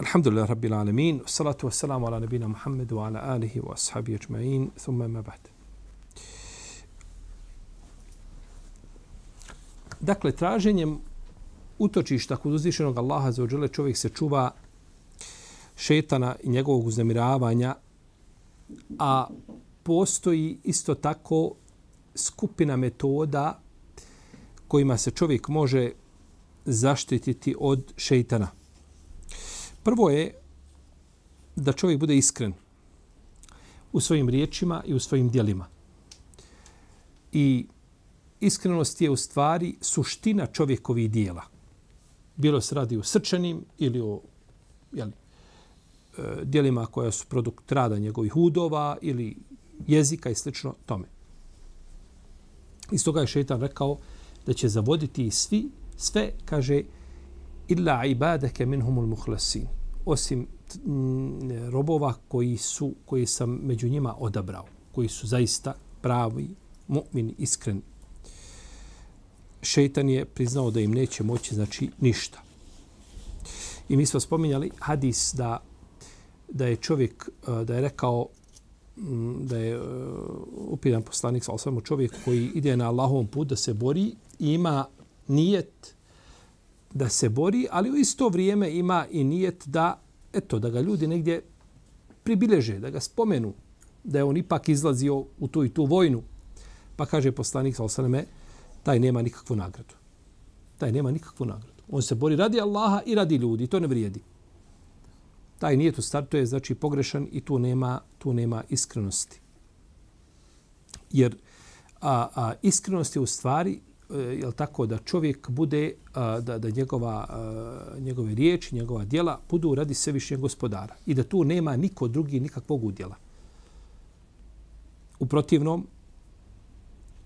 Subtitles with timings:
[0.00, 5.22] Alhamdulillah rabbil alamin, salatu wassalamu ala nabina Muhammedu ala alihi wa ashabi ajma'in, thumma ma
[5.22, 5.50] ba'd.
[10.00, 10.98] Dakle, traženjem
[11.78, 14.50] utočišta kod uzvišenog Allaha za ođele čovjek se čuva
[15.76, 17.74] šetana i njegovog uznemiravanja,
[18.98, 19.26] a
[19.82, 21.52] postoji isto tako
[22.14, 23.60] skupina metoda
[24.68, 25.90] kojima se čovjek može
[26.64, 28.59] zaštititi od šeitana.
[29.82, 30.34] Prvo je
[31.56, 32.52] da čovjek bude iskren
[33.92, 35.66] u svojim riječima i u svojim dijelima.
[37.32, 37.66] I
[38.40, 41.42] iskrenost je u stvari suština čovjekovih dijela.
[42.36, 44.20] Bilo se radi o srčanim ili o
[44.92, 45.12] jeli,
[46.18, 49.36] e, dijelima koja su produkt rada njegovih udova ili
[49.86, 51.08] jezika i slično tome.
[52.90, 53.98] Iz toga je šeitan rekao
[54.46, 56.82] da će zavoditi svi, sve, kaže,
[57.70, 59.66] illa ibadake minhumul muhlasin.
[60.04, 60.46] Osim
[60.84, 66.48] mm, robova koji su koji sam među njima odabrao koji su zaista pravi
[66.88, 67.82] mu'min iskren
[69.62, 72.42] šejtan je priznao da im neće moći znači ništa.
[73.88, 75.58] I mi smo spominjali hadis da
[76.52, 78.26] da je čovjek e, da je rekao
[78.96, 79.80] mm, da je e,
[80.56, 84.86] upitan poslanik sa osvrmu čovjek koji ide na Allahovom put da se bori i ima
[85.28, 85.94] nijet
[86.94, 90.00] da se bori, ali u isto vrijeme ima i nijet da,
[90.32, 91.42] eto, da ga ljudi negdje
[92.22, 93.54] pribileže, da ga spomenu,
[94.04, 96.22] da je on ipak izlazio u tu i tu vojnu.
[96.96, 98.24] Pa kaže poslanik sa osaname,
[98.82, 99.94] taj nema nikakvu nagradu.
[100.78, 101.82] Taj nema nikakvu nagradu.
[101.88, 104.22] On se bori radi Allaha i radi ljudi, to ne vrijedi.
[105.58, 109.40] Taj nijet u startu je znači pogrešan i tu nema, tu nema iskrenosti.
[111.12, 111.36] Jer
[112.00, 116.70] a, a, iskrenost je u stvari Eh, e, je tako da čovjek bude da da
[116.70, 117.26] njegova
[117.98, 122.84] njegove riječi, njegova djela budu radi svevišnjeg gospodara i da tu nema niko drugi nikakvog
[122.84, 123.16] udjela.
[125.20, 125.86] U protivnom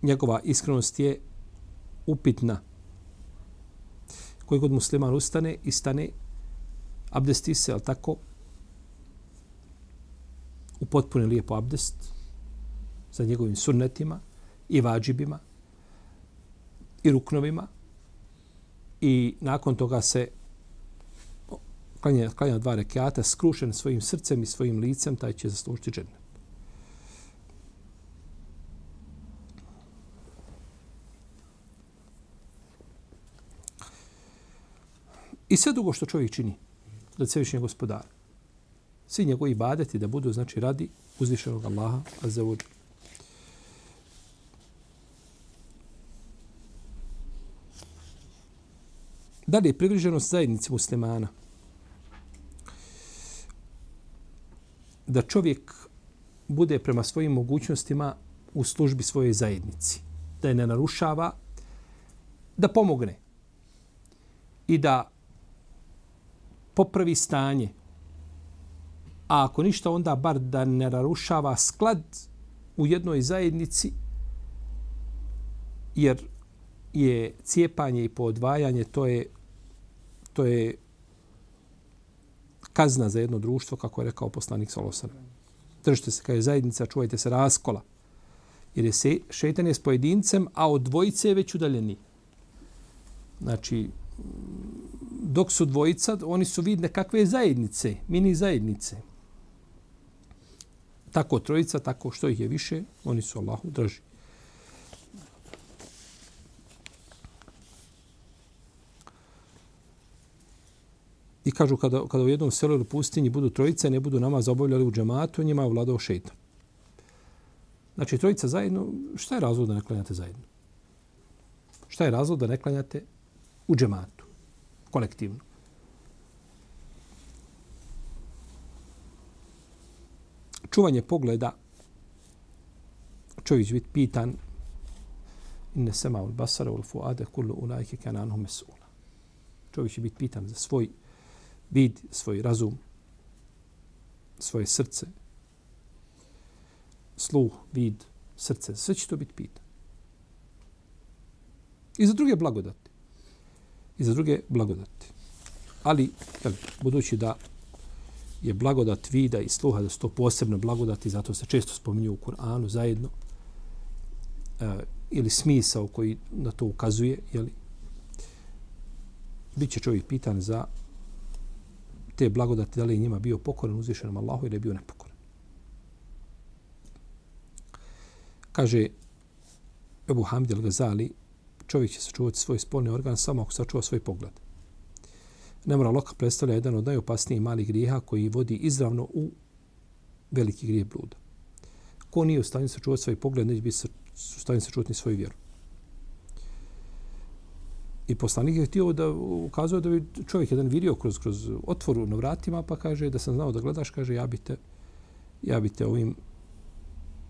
[0.02, 1.20] njegova iskrenost je
[2.06, 2.60] upitna.
[4.46, 6.08] Koji god musliman ustane i stane
[7.10, 8.16] abdesti se, al tako
[10.80, 11.94] u potpuno lijepo abdest
[13.10, 14.20] sa njegovim sunnetima
[14.68, 15.38] i vađibima,
[17.04, 17.66] i ruknovima
[19.00, 20.28] i nakon toga se
[22.00, 26.25] klanja, klanja dva rekiata skrušen svojim srcem i svojim licem, taj će zaslužiti džennet.
[35.48, 36.54] I sve drugo što čovjek čini,
[37.19, 38.09] da se gospodara.
[39.06, 40.88] svi njegovi badeti da budu, znači, radi
[41.19, 42.43] uzvišenog Allaha, a za
[49.47, 51.28] Da privriženost zajednici muslimana?
[55.06, 55.72] Da čovjek
[56.49, 58.16] bude prema svojim mogućnostima
[58.55, 60.00] u službi svoje zajednici.
[60.43, 61.32] Da je ne narušava,
[62.56, 63.19] da pomogne
[64.66, 65.10] i da
[66.75, 67.69] popravi stanje.
[69.28, 72.03] A ako ništa, onda bar da ne narušava sklad
[72.76, 73.93] u jednoj zajednici,
[75.94, 76.22] jer
[76.93, 79.26] je cijepanje i podvajanje, to je
[80.34, 80.74] to je
[82.72, 85.10] kazna za jedno društvo, kako je rekao poslanik Salosan.
[85.84, 87.82] Držite se kao je zajednica, čuvajte se raskola.
[88.74, 91.96] Jer je se, šetan je s pojedincem, a od dvojice je već udaljeni.
[93.40, 93.90] Znači,
[95.22, 98.96] dok su dvojica, oni su vidne kakve zajednice, mini zajednice.
[101.12, 104.00] Tako trojica, tako što ih je više, oni su Allahu drži.
[111.44, 114.85] I kažu kada, kada u jednom selu ili pustinji budu trojice, ne budu namaz obavljali
[114.85, 116.37] u džematu, njima je vladao šeitan.
[117.94, 118.87] Znači, trojica zajedno,
[119.17, 120.43] šta je razlog da ne klanjate zajedno?
[121.88, 123.05] Šta je razlog da ne klanjate
[123.69, 124.25] u džematu,
[124.91, 125.38] kolektivno?
[130.70, 131.55] Čuvanje pogleda,
[133.44, 134.35] čovjek biti pitan,
[135.75, 138.87] inne sema ul basara ul fuade kullu ulajke kananu mesula.
[139.75, 140.88] Čovjek će biti pitan za svoj
[141.70, 142.78] vid, svoj razum,
[144.38, 145.06] svoje srce
[147.16, 148.05] sluh, vid,
[148.37, 149.64] srce, sve će to biti pitan.
[151.99, 152.90] I za druge blagodati.
[153.99, 155.06] I za druge blagodati.
[155.82, 156.11] Ali,
[156.44, 156.52] jel,
[156.82, 157.37] budući da
[158.43, 162.16] je blagodat vida i sluha, da su to posebne blagodati, zato se često spominju u
[162.16, 163.08] Kur'anu zajedno,
[164.61, 167.52] e, ili smisao koji na to ukazuje, jeli,
[169.56, 170.64] bit će čovjek pitan za
[172.16, 175.16] te blagodati, da li je njima bio pokoran uzvišenom Allahu ili je bio nepokoran.
[178.52, 178.87] Kaže
[180.08, 181.11] Ebu Hamid al-Ghazali,
[181.66, 184.32] čovjek će sačuvati svoj spolni organ samo ako sačuva svoj pogled.
[185.64, 189.31] Nemora loka predstavlja jedan od najopasnijih malih grijeha koji vodi izravno u
[190.31, 191.16] veliki grijeh bluda.
[192.11, 195.34] Ko nije u stanju sačuvati svoj pogled, neće biti u stanju sačuvati svoju vjeru.
[198.08, 202.16] I poslanik je htio da ukazuje da bi čovjek jedan vidio kroz, kroz otvoru na
[202.16, 204.56] vratima, pa kaže da sam znao da gledaš, kaže ja bi te,
[205.42, 206.14] ja bi te ovim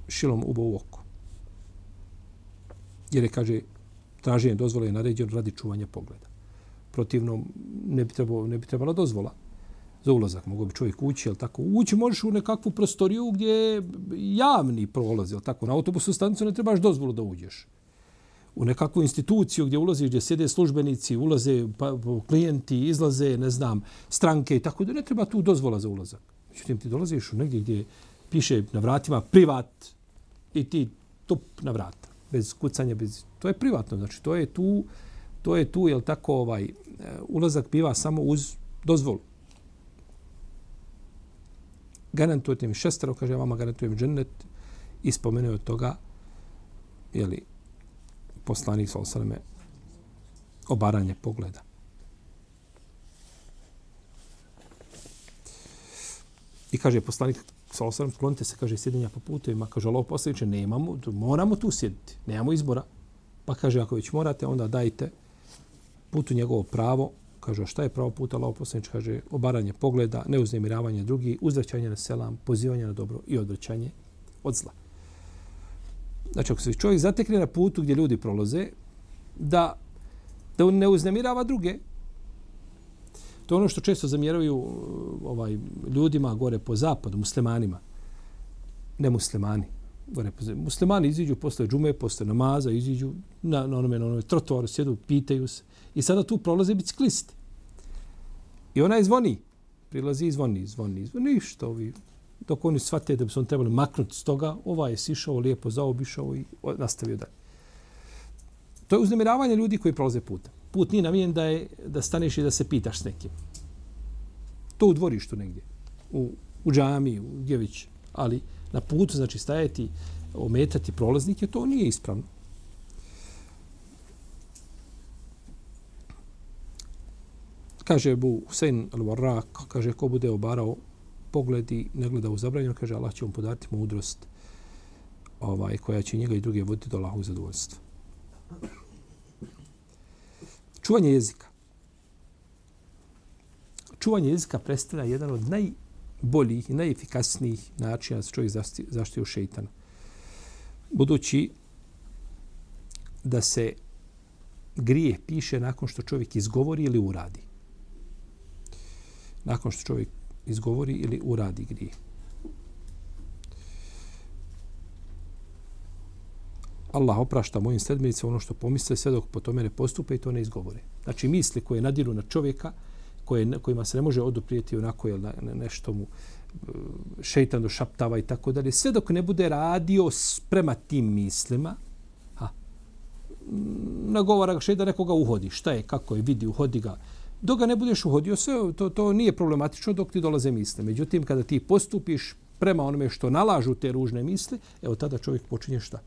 [0.08, 1.02] šilom ubo u oko.
[3.12, 3.60] Jer je, kaže,
[4.20, 6.26] traženje dozvole je naređeno radi čuvanja pogleda.
[6.90, 7.44] Protivno,
[7.86, 9.34] ne bi, trebalo, ne bi trebala dozvola
[10.04, 10.46] za ulazak.
[10.46, 11.62] Mogu bi čovjek ući, jel tako?
[11.62, 13.82] Ući možeš u nekakvu prostoriju gdje je
[14.36, 15.66] javni prolaz, jel tako?
[15.66, 17.66] Na autobusu stanicu ne trebaš dozvolu da uđeš
[18.56, 23.82] u nekakvu instituciju gdje ulaziš, gdje sjede službenici, ulaze pa, pa, klijenti, izlaze, ne znam,
[24.08, 26.20] stranke i tako da ne treba tu dozvola za ulazak.
[26.50, 27.84] Međutim, ti dolaziš u negdje gdje
[28.30, 29.70] piše na vratima privat
[30.54, 30.88] i ti
[31.26, 33.24] tup na vrata, bez kucanja, bez...
[33.38, 34.84] To je privatno, znači to je tu,
[35.42, 36.70] to je tu, jel tako, ovaj, eh,
[37.28, 38.54] ulazak biva samo uz
[38.84, 39.20] dozvolu.
[42.12, 44.28] Garantujete mi šestero, kaže, vama garantujem džennet
[45.02, 45.96] i spomenuo od toga,
[47.14, 47.42] jeli,
[48.44, 49.36] poslanik sa osaleme
[50.68, 51.62] obaranje pogleda.
[56.72, 57.36] I kaže poslanik
[57.70, 59.66] sa osalem, klonite se, kaže, sjedinja po putovima.
[59.66, 62.82] Kaže, Allah poslaniče, nemamo, moramo tu sjediti, nemamo izbora.
[63.44, 65.10] Pa kaže, ako već morate, onda dajte
[66.10, 67.10] putu njegovo pravo.
[67.40, 68.90] Kaže, šta je pravo puta Allah poslaniče?
[68.90, 73.90] Kaže, obaranje pogleda, neuznemiravanje drugih, uzvraćanje na selam, pozivanje na dobro i odvraćanje
[74.42, 74.83] od zla.
[76.32, 78.68] Znači, ako se čovjek zatekne na putu gdje ljudi prolaze,
[79.38, 79.78] da,
[80.58, 81.78] da ne uznemirava druge.
[83.46, 84.70] To je ono što često zamjeraju uh,
[85.24, 85.58] ovaj,
[85.94, 87.80] ljudima gore po zapadu, muslimanima.
[88.98, 89.64] Ne muslimani.
[90.06, 90.62] Gore po zapadu.
[90.62, 93.12] Muslimani iziđu posle džume, posle namaza, iziđu
[93.42, 95.62] na, na onome, na onome trotoaru, sjedu, pitaju se.
[95.94, 97.34] I sada tu prolaze biciklisti.
[98.74, 99.38] I ona je zvoni.
[99.88, 101.34] Prilazi i zvoni, zvoni, zvoni.
[101.34, 101.92] Ništa, ovi
[102.48, 105.70] dok oni shvate da bi se on trebali maknuti s toga, ovaj je sišao, lijepo
[105.70, 106.44] zaobišao i
[106.78, 107.32] nastavio dalje.
[108.88, 110.52] To je uznemiravanje ljudi koji prolaze putem.
[110.70, 113.30] Put nije namijen da, je, da staneš i da se pitaš s nekim.
[114.78, 115.62] To u dvorištu negdje,
[116.12, 116.30] u,
[116.64, 118.40] u džami, u djević, ali
[118.72, 119.88] na putu, znači stajati,
[120.34, 122.22] ometati prolaznike, to nije ispravno.
[127.84, 130.76] Kaže Bu Hussein al-Warraq, kaže ko bude obarao
[131.34, 134.26] pogledi, ne gleda u zabranjeno, kaže Allah će mu podariti mudrost
[135.40, 137.78] ovaj, koja će njega i druge voditi do Allahu zadovoljstva.
[140.82, 141.46] Čuvanje jezika.
[143.98, 148.52] Čuvanje jezika predstavlja jedan od najboljih i najefikasnijih načina da se čovjek
[148.88, 149.68] zaštiti u šeitana.
[150.92, 151.50] Budući
[153.24, 153.72] da se
[154.76, 157.40] grije piše nakon što čovjek izgovori ili uradi.
[159.44, 160.08] Nakon što čovjek
[160.46, 161.90] izgovori ili uradi grije.
[166.94, 170.32] Allah oprašta mojim sledbenicama ono što pomisle sve dok po tome ne postupe i to
[170.32, 170.78] ne izgovore.
[171.04, 172.72] Znači misli koje nadiru na čovjeka,
[173.24, 175.20] koje, kojima se ne može oduprijeti onako jel,
[175.54, 176.72] nešto mu e,
[177.22, 180.10] šeitan došaptava i tako dalje, sve dok ne bude radio
[180.48, 181.76] prema tim mislima,
[182.34, 182.48] ha,
[184.06, 185.50] nagovara ga šeitan nekoga uhodi.
[185.50, 186.96] Šta je, kako je, vidi, uhodi ga,
[187.44, 190.84] dok ga ne budeš uhodio, sve to, to nije problematično dok ti dolaze misle.
[190.84, 195.80] Međutim, kada ti postupiš prema onome što nalažu te ružne misli, evo tada čovjek počinje
[195.80, 196.00] šta?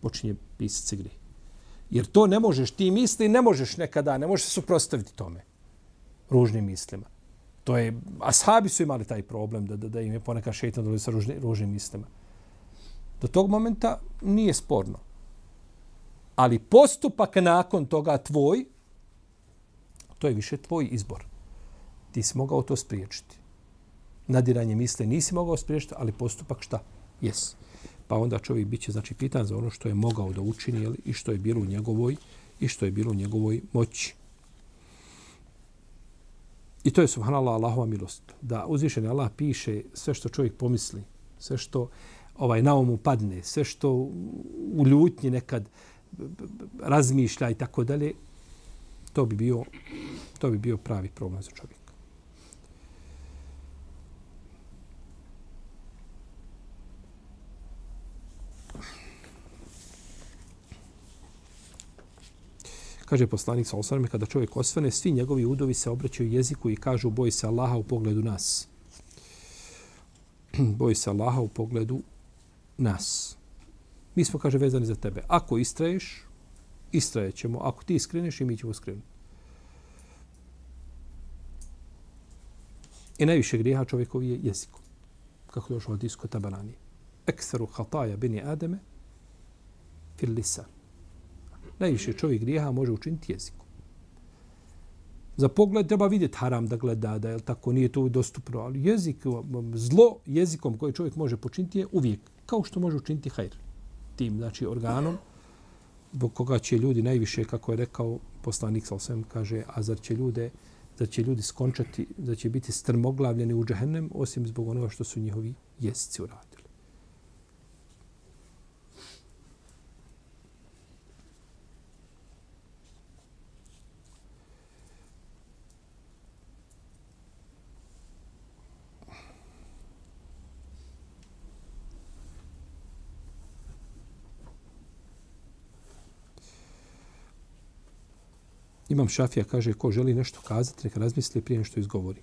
[0.00, 1.10] Počinje pisati se.
[1.90, 5.44] Jer to ne možeš, ti misli ne možeš nekada, ne možeš se suprostaviti tome.
[6.30, 7.06] Ružnim mislima.
[7.64, 11.04] To je, ashabi su imali taj problem da, da, da im je ponekad šeitan dolazi
[11.04, 12.06] sa ružni, ružnim mislima.
[13.20, 14.98] Do tog momenta nije sporno.
[16.36, 18.64] Ali postupak nakon toga tvoj,
[20.18, 21.24] To je više tvoj izbor.
[22.12, 23.36] Ti si mogao to spriječiti.
[24.26, 26.82] Nadiranje misle nisi mogao spriječiti, ali postupak šta?
[27.20, 27.54] Jes.
[28.08, 30.98] Pa onda čovjek bit će znači, pitan za ono što je mogao da učini jeli,
[31.04, 32.16] i što je bilo u njegovoj
[32.60, 34.14] i što je bilo u njegovoj moći.
[36.84, 38.22] I to je subhanallah Allahova milost.
[38.42, 41.02] Da uzvišen Allah piše sve što čovjek pomisli,
[41.38, 41.88] sve što
[42.36, 43.92] ovaj na umu padne, sve što
[44.72, 45.68] u ljutnji nekad
[46.80, 48.12] razmišlja i tako dalje,
[49.18, 49.64] to bi bio
[50.38, 51.92] to bi bio pravi problem za čovjeka.
[63.04, 67.10] Kaže poslanik sa osvrame, kada čovjek osvrne, svi njegovi udovi se obraćaju jeziku i kažu
[67.10, 68.68] boj se Allaha u pogledu nas.
[70.78, 72.02] boj se Allaha u pogledu
[72.76, 73.36] nas.
[74.14, 75.22] Mi smo, kaže, vezani za tebe.
[75.28, 76.27] Ako istraješ,
[76.92, 77.58] istrajećemo.
[77.58, 79.06] Ako ti skreneš i mi ćemo skrenuti.
[83.18, 84.80] I najviše grijeha čovjekovi je jezikom.
[85.50, 86.74] Kako došlo od isko tabarani.
[87.26, 88.78] Ekseru hataja bini Ademe
[90.16, 90.64] fil lisan.
[91.78, 93.66] Najviše čovjek grijeha može učiniti jezikom.
[95.36, 99.16] Za pogled treba vidjeti haram da gleda, da je tako, nije to dostupno, ali jezik,
[99.74, 103.56] zlo jezikom koje čovjek može počiniti je uvijek, kao što može učiniti hajr.
[104.16, 105.16] Tim, znači organom,
[106.12, 110.14] zbog koga će ljudi najviše, kako je rekao poslanik sa osvijem, kaže, a zar će
[110.14, 110.50] ljude,
[110.98, 115.20] zar će ljudi skončati, da će biti strmoglavljeni u džahennem, osim zbog onoga što su
[115.20, 116.47] njihovi jezici uradili.
[138.88, 142.20] Imam Šafija kaže ko želi nešto kazati, neka razmisli prije što izgovori.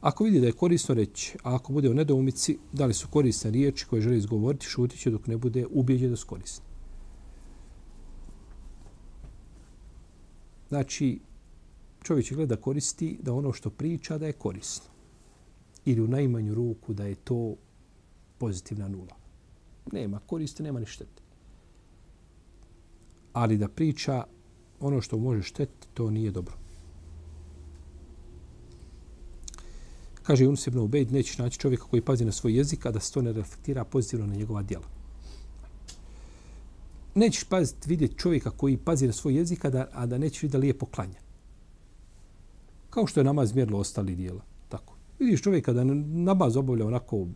[0.00, 3.50] Ako vidi da je korisno reći, a ako bude u nedoumici, da li su korisne
[3.50, 6.64] riječi koje želi izgovoriti, šutit će dok ne bude ubijeđen da su korisne.
[10.68, 11.20] Znači,
[12.02, 14.90] čovjek će gleda koristi da ono što priča da je korisno.
[15.84, 17.56] Ili u najmanju ruku da je to
[18.38, 19.16] pozitivna nula.
[19.92, 21.22] Nema koristi, nema ni štete.
[23.32, 24.24] Ali da priča
[24.80, 26.54] ono što može štetiti, to nije dobro.
[30.22, 33.12] Kaže Yunus ibn Ubejd, nećeš naći čovjeka koji pazi na svoj jezik, a da se
[33.12, 34.84] to ne reflektira pozitivno na njegova djela.
[37.14, 40.52] Nećeš paziti, vidjeti čovjeka koji pazi na svoj jezik, a da, a da nećeš vidjeti
[40.52, 41.20] da lijepo klanja.
[42.90, 44.42] Kao što je namaz mjerilo ostali dijela.
[44.68, 44.94] Tako.
[45.18, 47.26] Vidiš čovjeka da namaz obavlja onako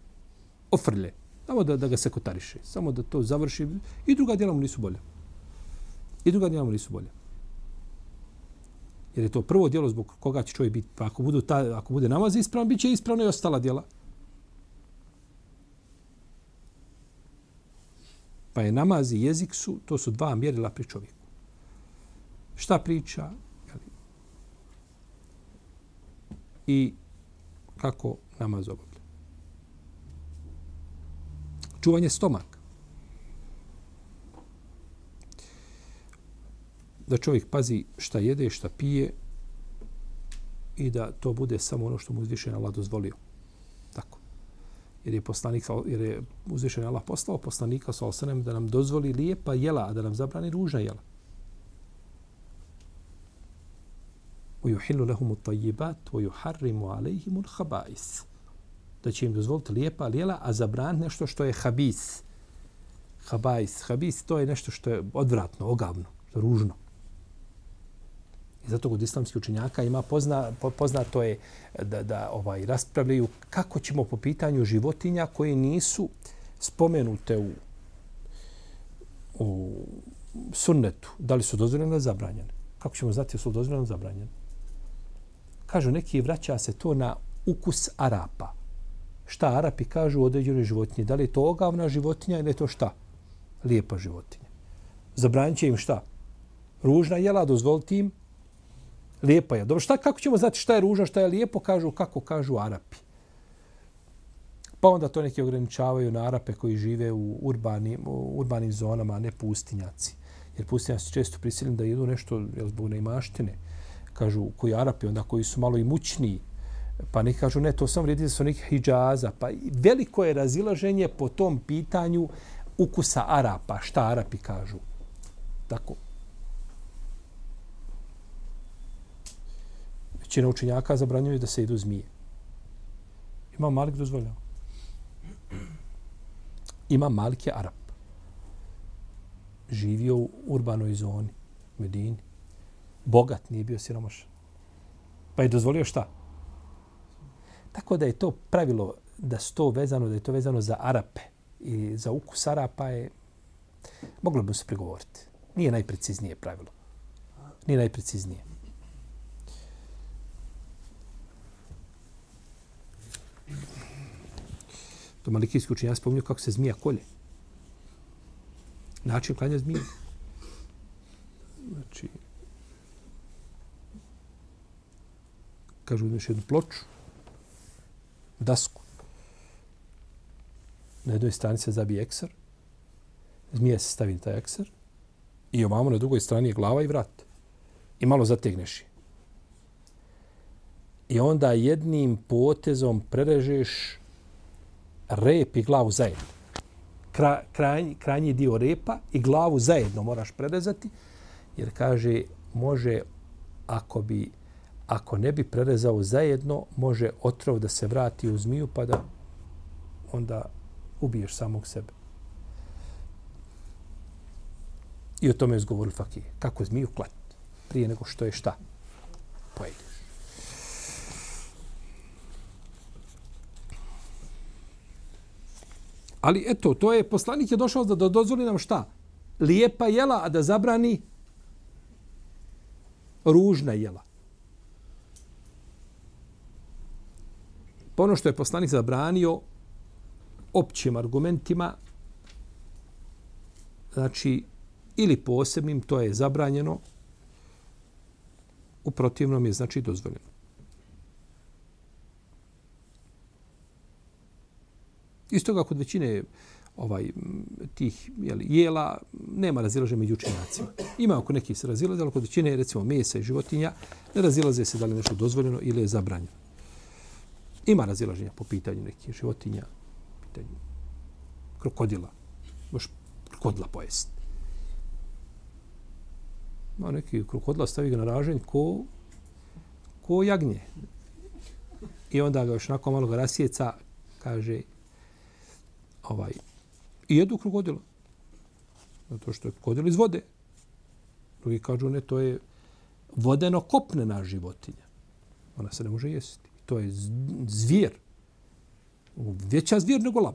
[0.71, 1.13] ofrlje,
[1.47, 3.67] samo da, da ga se kotariše, samo da to završi
[4.07, 4.99] i druga djela mu nisu bolja.
[6.25, 7.24] I druga djela mu nisu bolja.
[9.17, 10.89] Jer je to prvo djelo zbog koga će čovjek biti.
[10.95, 13.85] Pa ako, budu ta, ako bude namaz ispravan, bit će ispravno i ostala djela.
[18.53, 21.15] Pa je namaz i jezik su, to su dva mjerila pri čovjeku.
[22.57, 23.31] Šta priča?
[26.67, 26.95] I
[27.77, 29.01] kako namaz obavlja.
[31.81, 32.54] Čuvanje stomak.
[37.14, 39.14] da čovjek pazi šta jede, šta pije
[40.78, 43.14] i da to bude samo ono što mu uzvišen Allah dozvolio.
[43.94, 44.20] Tako.
[45.06, 49.54] Jer je poslanik, jer je uzvišen Allah poslao poslanika sa osanem da nam dozvoli lijepa
[49.54, 51.02] jela, a da nam zabrani ružna jela.
[54.64, 58.24] ويحل لهم الطيبات ويحرم عليهم الخبائث
[59.04, 62.24] da će im dozvoliti lijepa jela, a zabraniti nešto što je habis.
[63.26, 63.82] Habais.
[63.82, 66.74] Habis to je nešto što je odvratno, ogavno, ružno.
[68.67, 71.39] I zato kod islamskih učenjaka ima pozna, poznato je
[71.83, 76.09] da, da ovaj raspravljaju kako ćemo po pitanju životinja koje nisu
[76.59, 77.51] spomenute u,
[79.39, 79.71] u
[80.53, 82.49] sunnetu, da li su dozvoljene ili zabranjene.
[82.79, 84.29] Kako ćemo znati su dozvoljene ili zabranjene?
[85.67, 87.17] Kažu neki vraća se to na
[87.47, 88.53] ukus Arapa.
[89.27, 91.05] Šta Arapi kažu o određenoj životinji?
[91.05, 92.95] Da li je to ogavna životinja ili je to šta?
[93.65, 94.49] Lijepa životinja.
[95.17, 96.03] Zabranit im šta?
[96.83, 98.11] Ružna jela, dozvoliti im
[99.25, 99.65] lijepa je.
[99.65, 102.97] Dobro, šta, kako ćemo znati šta je ružno, šta je lijepo, kažu kako kažu Arapi.
[104.81, 109.19] Pa onda to neki ograničavaju na Arape koji žive u urbanim, u urbanim zonama, a
[109.19, 110.15] ne pustinjaci.
[110.57, 113.55] Jer pustinjaci često prisiljeni da jedu nešto jel, zbog neimaštine.
[114.13, 115.85] Kažu koji Arapi, onda koji su malo i
[117.13, 119.31] pa neki kažu ne, to sam vrijedi su nekih hijjaza.
[119.39, 122.29] Pa veliko je razilaženje po tom pitanju
[122.79, 124.79] ukusa Arapa, šta Arapi kažu.
[125.69, 125.95] Tako,
[130.35, 132.03] većina učenjaka zabranjuje da se idu zmije.
[133.59, 134.35] Ima Malik dozvoljava.
[136.89, 137.75] Ima Malik je Arab.
[139.71, 141.29] Živio u urbanoj zoni,
[141.79, 142.17] Medini.
[143.05, 144.27] Bogat, nije bio siromašan.
[145.37, 146.09] Pa je dozvolio šta?
[147.73, 151.21] Tako da je to pravilo da sto vezano, da je to vezano za Arape.
[151.61, 153.11] i za ukus arapa je,
[154.23, 155.21] moglo bi se prigovoriti.
[155.55, 156.71] Nije najpreciznije pravilo.
[157.67, 158.54] Nije najpreciznije.
[165.25, 167.03] To malikijski učenjaci spominju kako se zmija kolje.
[169.05, 169.81] Način klanja zmije.
[171.73, 172.09] Znači,
[175.85, 176.79] kažu uzmeš jednu ploču,
[178.39, 178.83] dasku.
[181.05, 182.31] Na jednoj strani se zabije eksar,
[183.53, 184.71] zmija se stavi taj eksar
[185.53, 187.25] i ovamo na drugoj strani je glava i vrat.
[188.01, 188.87] I malo zategneš je.
[191.09, 193.99] I onda jednim potezom prerežeš
[195.09, 196.25] rep i glavu zajedno.
[197.13, 200.89] Kra, kraj, krajnji dio repa i glavu zajedno moraš prerezati,
[201.57, 202.23] jer kaže,
[202.55, 203.01] može,
[203.67, 204.31] ako bi
[204.87, 209.05] ako ne bi prerezao zajedno, može otrov da se vrati u zmiju pa da
[210.13, 210.43] onda
[211.01, 211.93] ubiješ samog sebe.
[215.21, 216.25] I o tome je zgovoril fakije.
[216.39, 217.11] Kako zmiju klat
[217.69, 218.57] prije nego što je šta?
[219.55, 219.94] Pojedeš.
[226.25, 228.89] Ali eto, to je, poslanik je došao da dozvoli nam šta?
[229.41, 231.01] Lijepa jela, a da zabrani
[233.25, 234.01] ružna jela.
[237.95, 239.41] Pa ono što je poslanik zabranio
[240.53, 241.75] općim argumentima,
[243.93, 244.45] znači,
[244.97, 246.79] ili posebnim, to je zabranjeno,
[248.85, 250.34] u protivnom je, znači, dozvoljeno.
[255.35, 256.23] Isto kao kod većine
[256.77, 257.11] ovaj
[257.75, 258.99] tih jeli, jela
[259.37, 260.69] nema razilaže među učenjacima.
[260.99, 263.73] Ima oko nekih se razilaze, ali kod većine recimo mesa i životinja
[264.15, 266.33] ne razilaze se da li je nešto dozvoljeno ili je zabranjeno.
[267.67, 269.65] Ima razilaženja po pitanju nekih životinja,
[270.27, 270.57] pitanju
[271.59, 272.11] krokodila.
[272.71, 272.91] Možeš
[273.31, 274.11] krokodila pojesti.
[276.79, 278.85] Ma neki krokodila stavi ga na ražanj ko,
[280.07, 280.61] ko jagnje.
[282.11, 283.73] I onda ga još nakon malo ga rasjeca,
[284.23, 284.61] kaže,
[286.09, 286.33] ovaj,
[287.09, 287.79] i jedu krokodila.
[289.11, 290.23] Zato što je krokodil iz vode.
[291.43, 292.39] Drugi kažu, ne, to je
[293.17, 294.85] vodeno kopnena životinja.
[295.57, 296.91] Ona se ne može jesti to je
[297.47, 297.93] zvijer.
[299.51, 300.35] Veća zvijer nego lav.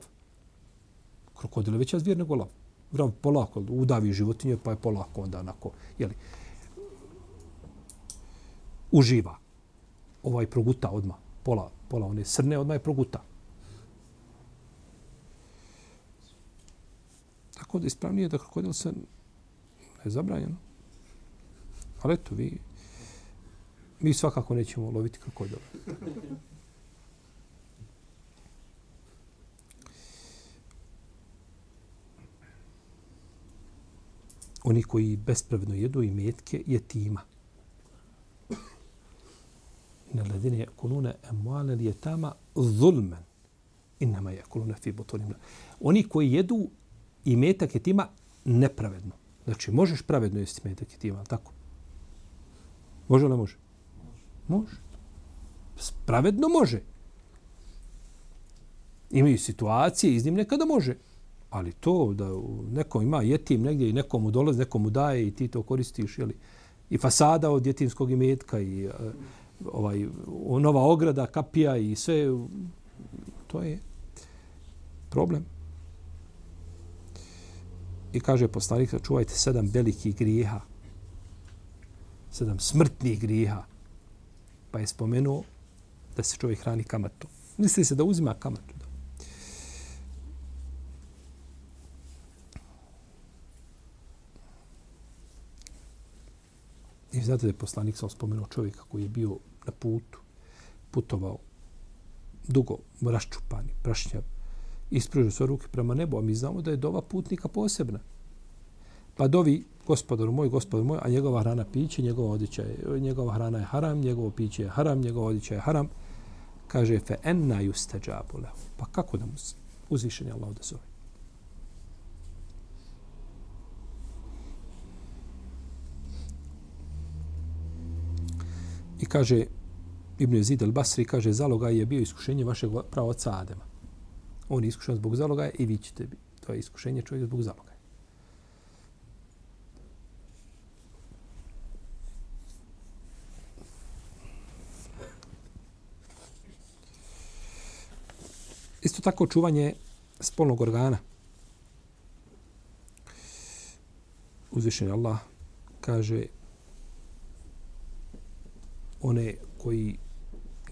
[1.37, 2.47] Krokodil je veća zvijer nego lav.
[2.91, 6.13] Vrav polako, udavi životinje, pa je polako onda onako, jeli,
[8.91, 9.37] uživa.
[10.23, 13.23] Ovaj proguta odma pola, pola one srne odma je proguta.
[17.59, 18.91] Tako da ispravnije da krokodil se
[20.05, 20.55] ne zabranjeno.
[22.01, 22.57] Ali eto, vi
[23.99, 25.61] mi svakako nećemo loviti krokodila.
[34.63, 37.21] Oni koji bespravno jedu i metke je tima.
[40.13, 43.19] Na ledine kulune emuale li je tama zulmen.
[43.99, 44.43] Innama je
[44.81, 45.35] fi butunihim.
[45.79, 46.69] Oni koji jedu
[47.25, 48.07] i metak je tima
[48.45, 49.11] nepravedno.
[49.45, 51.51] Znači, možeš pravedno jesti metak je tima, tako?
[53.07, 53.57] Može li ne može?
[54.47, 54.75] Može.
[56.05, 56.81] Pravedno može.
[59.09, 60.95] Imaju situacije iznimne kada može.
[61.49, 62.29] Ali to da
[62.71, 66.35] neko ima jetim negdje i nekomu dolazi, nekomu daje i ti to koristiš, jeli,
[66.89, 68.91] i fasada od jetimskog imetka i e,
[69.71, 70.05] ovaj,
[70.59, 72.25] nova ograda, kapija i sve,
[73.47, 73.79] to je
[75.09, 75.45] problem.
[78.13, 80.61] I kaže poslanik, čuvajte sedam velikih grijeha,
[82.31, 83.63] sedam smrtnih grijeha,
[84.71, 85.43] pa je spomenuo
[86.15, 87.27] da se čovjek hrani kamatu.
[87.57, 88.79] Misli se da uzima kamatu.
[97.11, 100.19] I znate da je poslanik sam spomenuo čovjeka koji je bio na putu,
[100.91, 101.37] putovao
[102.47, 104.23] dugo, raščupani, prašnjav,
[104.91, 107.99] ispružio svoje ruke prema nebu, a mi znamo da je dova putnika posebna.
[109.17, 113.57] Pa dovi gospodaru moj, gospodaru moj, a njegova hrana piće, njegova odjeća je, njegova hrana
[113.57, 115.89] je haram, njegovo piće je haram, njegova odjeća je haram.
[116.67, 118.57] Kaže, fe enna yustajabu lahu.
[118.77, 119.31] Pa kako da mu
[119.89, 120.81] uzvišen je Allah da zove?
[128.99, 129.45] I kaže,
[130.19, 133.63] Ibn Zid al-Basri kaže, zaloga je bio iskušenje vašeg pravoca Adema.
[134.49, 136.07] On je iskušan zbog zaloga i vi ćete
[136.49, 137.69] To je iskušenje čovjeka zbog zaloga.
[148.81, 149.73] Isto tako čuvanje
[150.19, 150.97] spolnog organa.
[154.51, 155.19] Uzvišenje Allah
[155.81, 156.25] kaže
[159.01, 159.97] one koji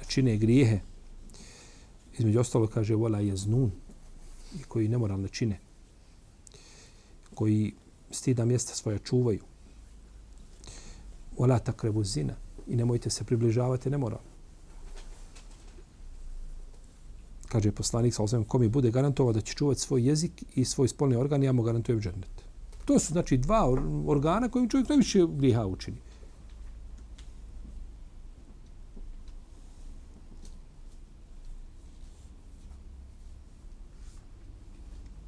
[0.07, 0.79] čine grijehe
[2.17, 3.71] između ostalo kaže vola je znun
[4.59, 5.59] i koji nemoralne čine
[7.33, 7.73] koji
[8.11, 9.43] stida mjesta svoja čuvaju
[11.37, 12.33] vola takrebu zina
[12.67, 14.19] i nemojte se približavati nemoral
[17.47, 20.87] kaže poslanik sa osvijem, ko mi bude garantovao da će čuvati svoj jezik i svoj
[20.87, 22.43] spolni organ, ja mu garantujem džennet.
[22.85, 23.69] To su znači dva
[24.07, 25.97] organa kojim čovjek najviše griha učini.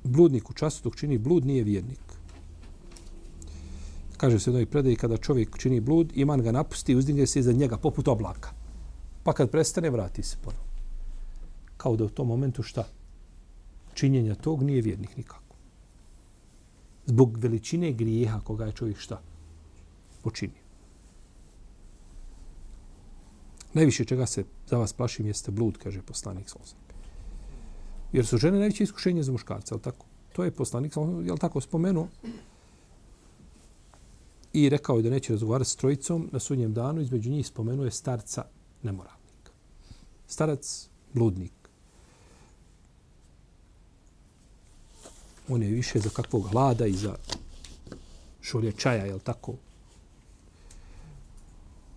[0.10, 2.02] Bludnik u času dok čini blud nije vjernik.
[4.18, 7.40] Kaže se u jednoj predaji kada čovjek čini blud, iman ga napusti i uzdigne se
[7.40, 8.50] iza njega poput oblaka.
[9.24, 10.70] Pa kad prestane, vrati se ponovno
[11.80, 12.88] kao da u tom momentu šta?
[13.94, 15.56] Činjenja tog nije vjernik nikako.
[17.06, 19.22] Zbog veličine grijeha koga je čovjek šta?
[20.24, 20.64] Počinio.
[23.74, 26.89] Najviše čega se za vas plašim jeste blud, kaže poslanik Solzak.
[28.14, 30.06] Jer su žene najveće iskušenje za muškarca, al tako?
[30.34, 32.08] To je poslanik je je tako, spomenuo.
[34.54, 38.46] I rekao je da neće razgovarati s trojicom na sudnjem danu, između njih spomenuje starca
[38.84, 39.52] nemoralnika.
[40.28, 41.60] Starac, bludnik.
[45.50, 47.16] on je više za kakvog hlada i za
[48.42, 49.54] šolje čaja, jel tako?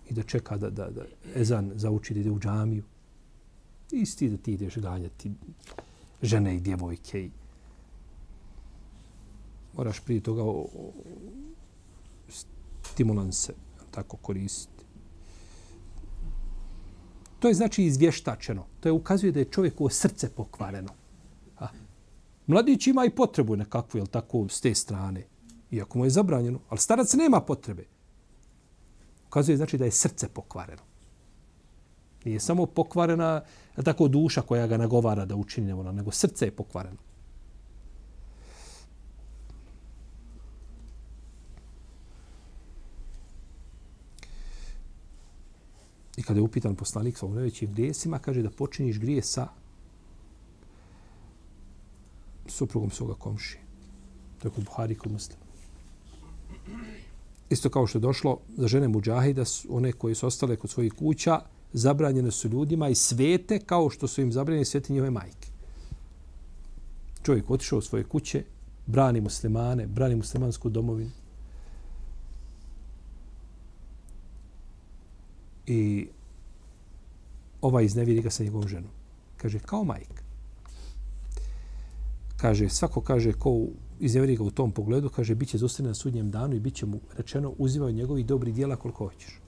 [0.09, 2.83] I da čeka da, da, da Ezan zauči da ide u džamiju.
[3.91, 5.31] Isti da ti ideš ganjati
[6.23, 7.31] žene i djevojke i
[9.73, 10.91] moraš prije toga o, o,
[12.83, 13.53] stimulanse
[13.91, 14.83] tako koristiti.
[17.39, 18.65] To je znači izvještačeno.
[18.79, 20.93] To je ukazuje da je čovjekovo srce pokvareno.
[22.47, 25.25] Mladić ima i potrebu nekakvu, jel tako, s te strane.
[25.71, 26.59] Iako mu je zabranjeno.
[26.69, 27.85] Ali starac nema potrebe.
[29.27, 30.81] Ukazuje znači da je srce pokvareno.
[32.25, 33.41] Nije samo pokvarena
[33.83, 36.97] tako duša koja ga nagovara da učini nevola, nego srce je pokvareno.
[46.17, 49.47] I kada je upitan poslanik sa najvećim grijesima, kaže da počiniš grije sa
[52.47, 53.61] suprugom svoga komšije.
[54.39, 55.43] To je kod Buhari kod muslima.
[57.49, 61.39] Isto kao što je došlo za žene muđahida, one koje su ostale kod svojih kuća,
[61.73, 65.47] zabranjene su ljudima i svete kao što su im zabranjene svete njihove majke.
[67.23, 68.43] Čovjek otišao u svoje kuće,
[68.85, 71.11] brani muslimane, brani muslimansku domovinu.
[75.67, 76.07] I
[77.61, 78.91] ovaj izneviri ga sa njegovom ženom.
[79.37, 80.23] Kaže, kao majka
[82.43, 86.31] kaže, svako kaže ko izneveri ga u tom pogledu, kaže, bit će zostavljen na sudnjem
[86.31, 89.39] danu i bit će mu rečeno, uzivaju njegovi dobri dijela koliko hoćeš.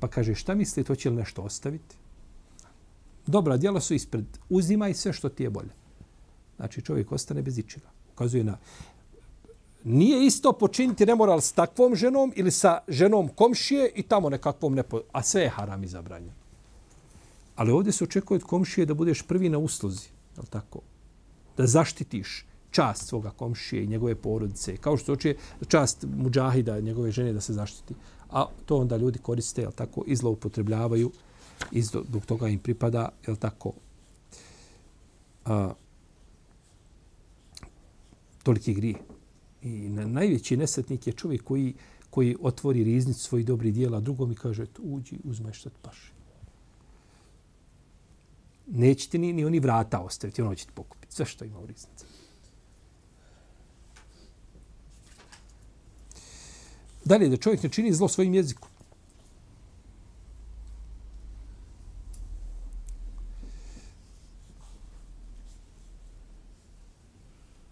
[0.00, 1.96] Pa kaže, šta misli, to će li nešto ostaviti?
[3.26, 4.24] Dobra djela su ispred.
[4.48, 5.70] Uzimaj sve što ti je bolje.
[6.56, 7.86] Znači, čovjek ostane bez ičega.
[8.12, 8.58] Ukazuje na...
[9.84, 15.00] Nije isto počiniti nemoral s takvom ženom ili sa ženom komšije i tamo nekakvom nepo...
[15.12, 16.32] A sve je haram i zabranjeno.
[17.56, 20.08] Ali ovdje se očekuje od komšije da budeš prvi na usluzi.
[20.36, 20.80] Je tako?
[21.56, 24.76] Da zaštitiš čast svoga komšije i njegove porodice.
[24.76, 25.34] Kao što hoće
[25.68, 27.94] čast muđahida, njegove žene da se zaštiti.
[28.30, 31.10] A to onda ljudi koriste, je tako, i zloupotrebljavaju.
[31.72, 33.72] I zbog toga im pripada, je tako,
[35.44, 35.72] a,
[38.42, 38.96] toliki grije.
[39.62, 41.74] I na, najveći nesretnik je čovjek koji,
[42.10, 46.20] koji otvori riznicu svojih dobrih dijela, drugom i kaže, uđi, uzmeš što ti paše
[48.70, 51.14] neće ti ni, ni oni vrata ostaviti, ono će ti pokupiti.
[51.14, 52.04] Sve što ima u riznici.
[57.10, 58.68] Dalje, da čovjek ne čini zlo svojim jezikom.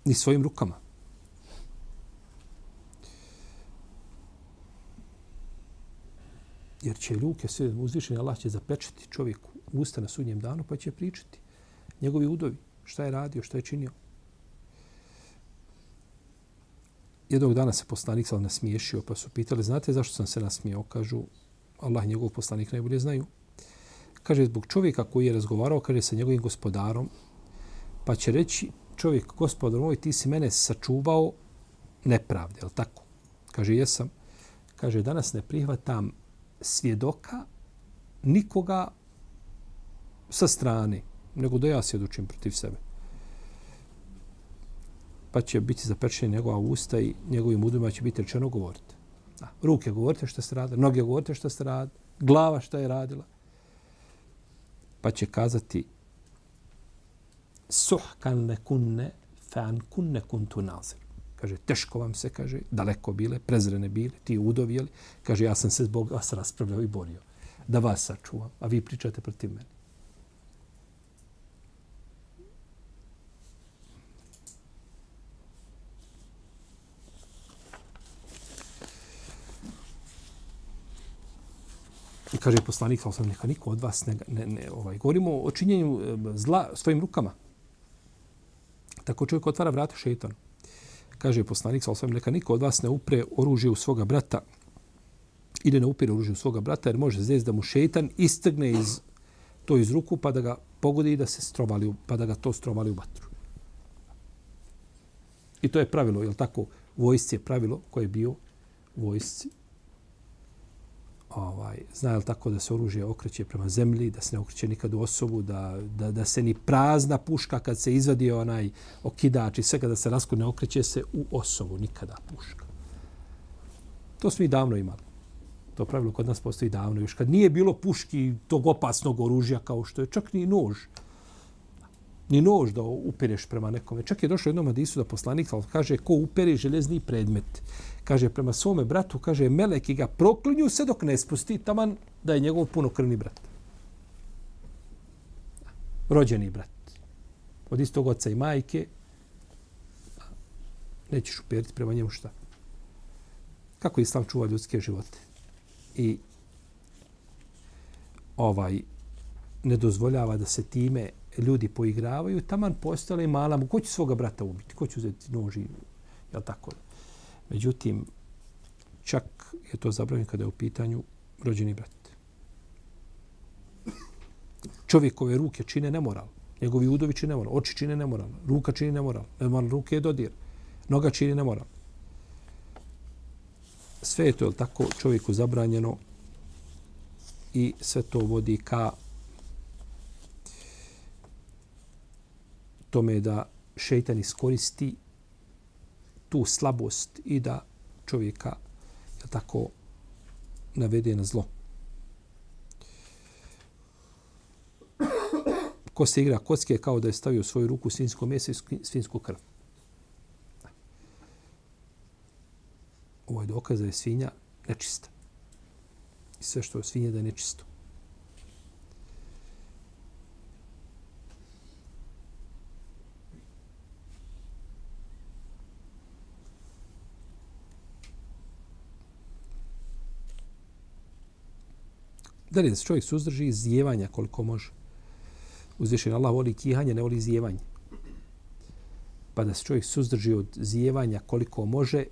[0.05, 0.81] Ni svojim rukama.
[6.83, 10.90] Jer će ruke sve uzvišenje, Allah će zapečati čovjeku usta na sudnjem danu, pa će
[10.92, 11.38] pričati
[12.01, 13.90] njegovi udovi, šta je radio, šta je činio.
[17.29, 20.83] Jednog dana se poslanik sal nasmiješio, pa su pitali, znate zašto sam se nasmijao?
[20.83, 21.23] Kažu,
[21.79, 23.27] Allah njegov poslanik najbolje znaju.
[24.23, 27.09] Kaže, zbog čovjeka koji je razgovarao, kaže, sa njegovim gospodarom,
[28.05, 31.33] pa će reći, čovjek, gospodar moj, ti si mene sačuvao
[32.05, 33.03] nepravde, je tako?
[33.53, 34.11] Kaže, jesam.
[34.77, 36.12] Kaže, danas ne prihvatam
[36.61, 37.45] svjedoka
[38.23, 38.88] nikoga
[40.31, 41.03] sa strane,
[41.35, 42.88] nego da ja svjedočim protiv sebe.
[45.38, 48.94] Pa će biti zapečenje njegova usta i njegovim udima će biti rečeno govorite.
[49.40, 49.48] Da.
[49.62, 53.24] Ruke govorite što ste radili, noge govorite što ste radili, glava što je radila.
[55.01, 55.85] Pa će kazati
[57.68, 59.11] suhkan ne kunne
[59.51, 60.98] fan kunne kuntu nazir.
[61.37, 64.88] Kaže, teško vam se, kaže, daleko bile, prezrene bile, ti udovijeli.
[65.22, 67.20] Kaže, ja sam se zbog vas raspravljao i borio.
[67.68, 69.78] Da vas sačuvam, a vi pričate protiv mene.
[82.38, 85.51] I kaže poslanik, ali sam neka niko od vas ne, ne, ne ovaj, govorimo o
[85.51, 87.35] činjenju e, zla svojim rukama.
[89.05, 90.35] Tako čovjek otvara vrata šeitanu.
[91.18, 94.40] Kaže poslanik, ali sam neka niko od vas ne upre oružje u svoga brata
[95.64, 99.01] ide ne upire oružje u svoga brata, jer može zez da mu šeitan istrgne iz,
[99.64, 102.53] to iz ruku pa da ga pogodi i da se strovali, pa da ga to
[102.53, 103.29] strovali u vatru.
[105.62, 106.66] I to je pravilo, je tako?
[106.96, 108.35] Vojsci je pravilo koje je bio
[108.96, 109.51] vojsci
[111.31, 114.95] ovaj, zna li tako da se oružje okreće prema zemlji, da se ne okreće nikad
[114.95, 118.71] u osobu, da, da, da se ni prazna puška kad se izvadi onaj
[119.03, 122.64] okidač i sve kada se raskud ne okreće se u osobu, nikada puška.
[124.19, 125.03] To smo i davno imali.
[125.75, 127.01] To pravilo kod nas postoji davno.
[127.01, 130.79] Još kad nije bilo puški tog opasnog oružja kao što je čak ni nož.
[132.29, 134.03] Ni nož da upereš prema nekome.
[134.03, 137.62] Čak je došao jednom Adisu da poslanik kaže ko upere železni predmet
[138.09, 142.41] kaže prema svome bratu, kaže meleki ga proklinju se dok ne spusti taman da je
[142.41, 143.41] njegov punokrvni brat.
[146.09, 146.69] Rođeni brat.
[147.71, 148.87] Od istog oca i majke.
[151.11, 152.31] Nećeš uperiti prema njemu šta.
[153.79, 155.19] Kako islam čuva ljudske živote?
[155.97, 156.19] I
[158.37, 158.81] ovaj
[159.64, 164.74] ne dozvoljava da se time ljudi poigravaju, taman postale mala, ko će svoga brata ubiti,
[164.74, 165.66] ko će uzeti noži,
[166.33, 166.70] jel tako?
[167.51, 168.07] Međutim,
[169.03, 171.03] čak je to zabranjeno kada je u pitanju
[171.42, 171.90] rođeni brat.
[174.87, 176.27] Čovjekove ruke čine nemoral.
[176.61, 177.57] Njegovi udovi čine nemoral.
[177.57, 178.29] Oči čine nemoral.
[178.46, 179.24] Ruka čini nemoral.
[179.40, 180.31] Nemoral ruke je dodir.
[180.88, 181.64] Noga čini nemoral.
[184.03, 185.96] Sve je to je tako čovjeku zabranjeno
[187.55, 188.90] i sve to vodi ka
[192.90, 194.96] tome da šeitan iskoristi
[196.29, 197.64] tu slabost i da
[198.07, 198.57] čovjeka
[199.22, 199.68] je tako
[200.74, 201.46] navede na zlo.
[205.94, 209.37] Ko se igra kocke kao da je stavio svoju ruku svinsko mjesto i svinsku krv.
[213.27, 214.31] Ovo je dokaz da je svinja
[214.68, 215.09] nečista.
[216.40, 217.68] I sve što je svinja da je nečisto.
[232.59, 234.71] Dalje, da se čovjek suzdrži iz zijevanja koliko može.
[235.79, 237.59] Uzvišen Allah voli kihanje, ne voli zijevanje.
[239.35, 242.05] Pa da se čovjek suzdrži od zijevanja koliko može,